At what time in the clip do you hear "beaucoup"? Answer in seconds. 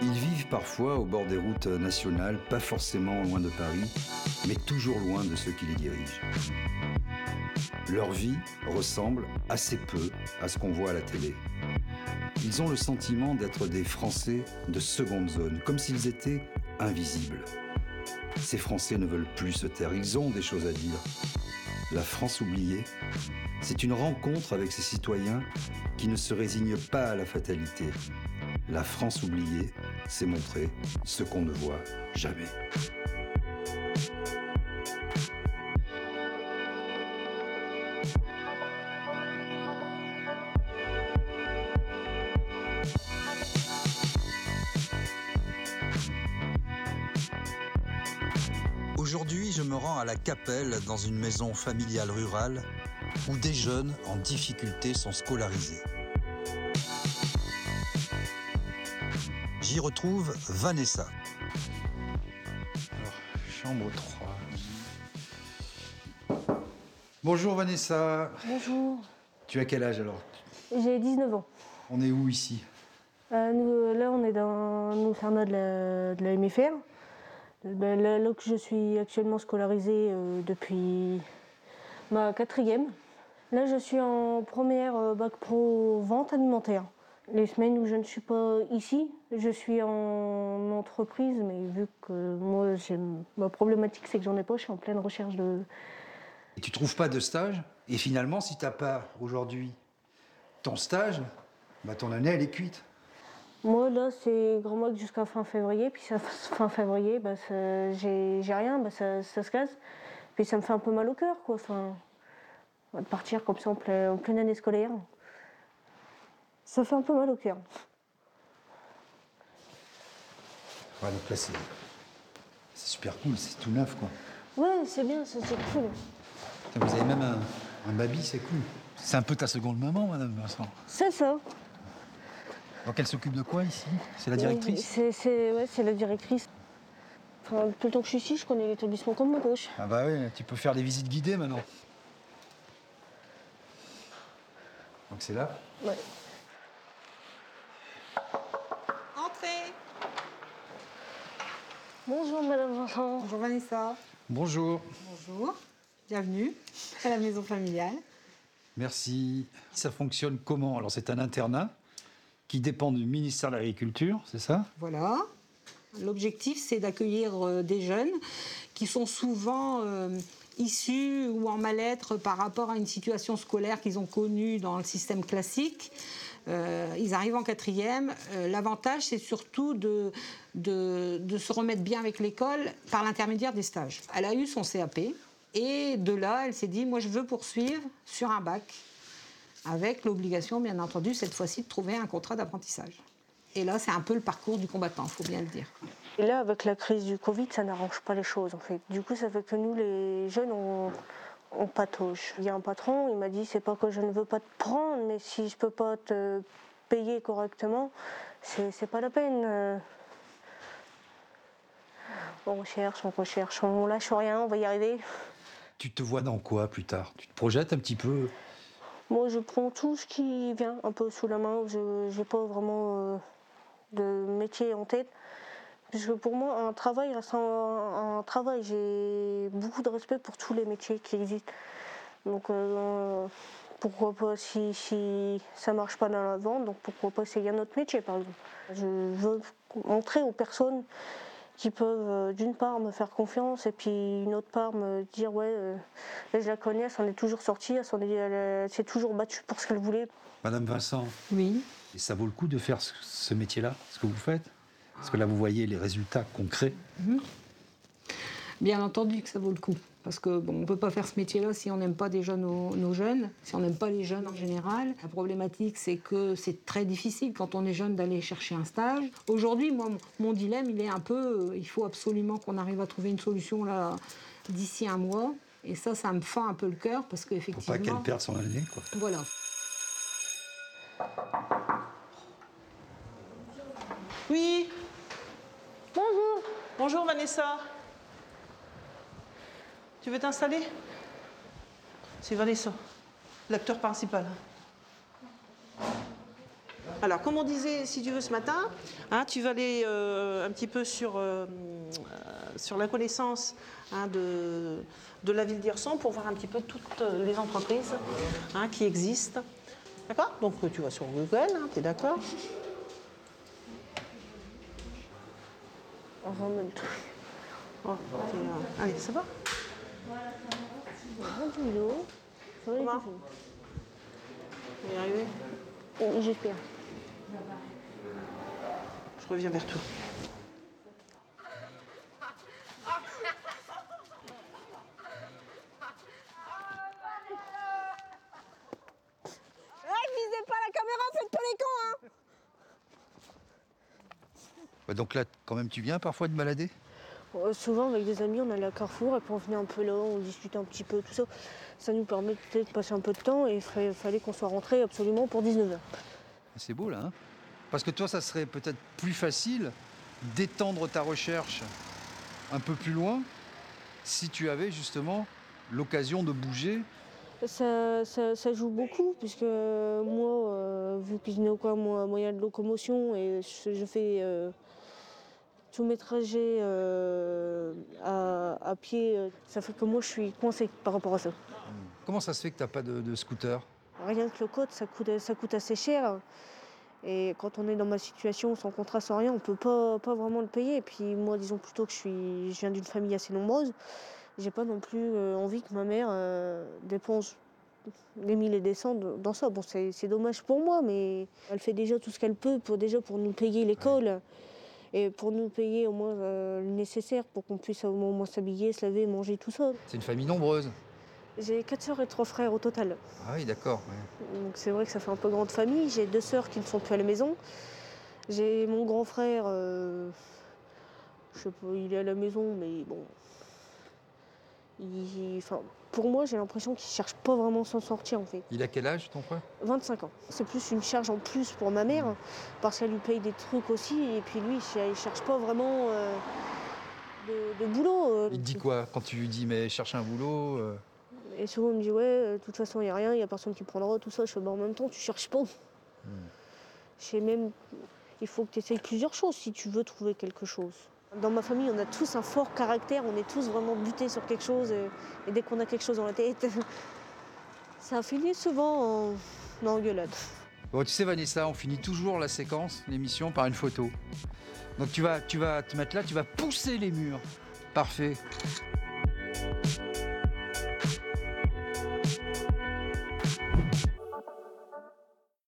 229.52-229.82, 368.68-369.14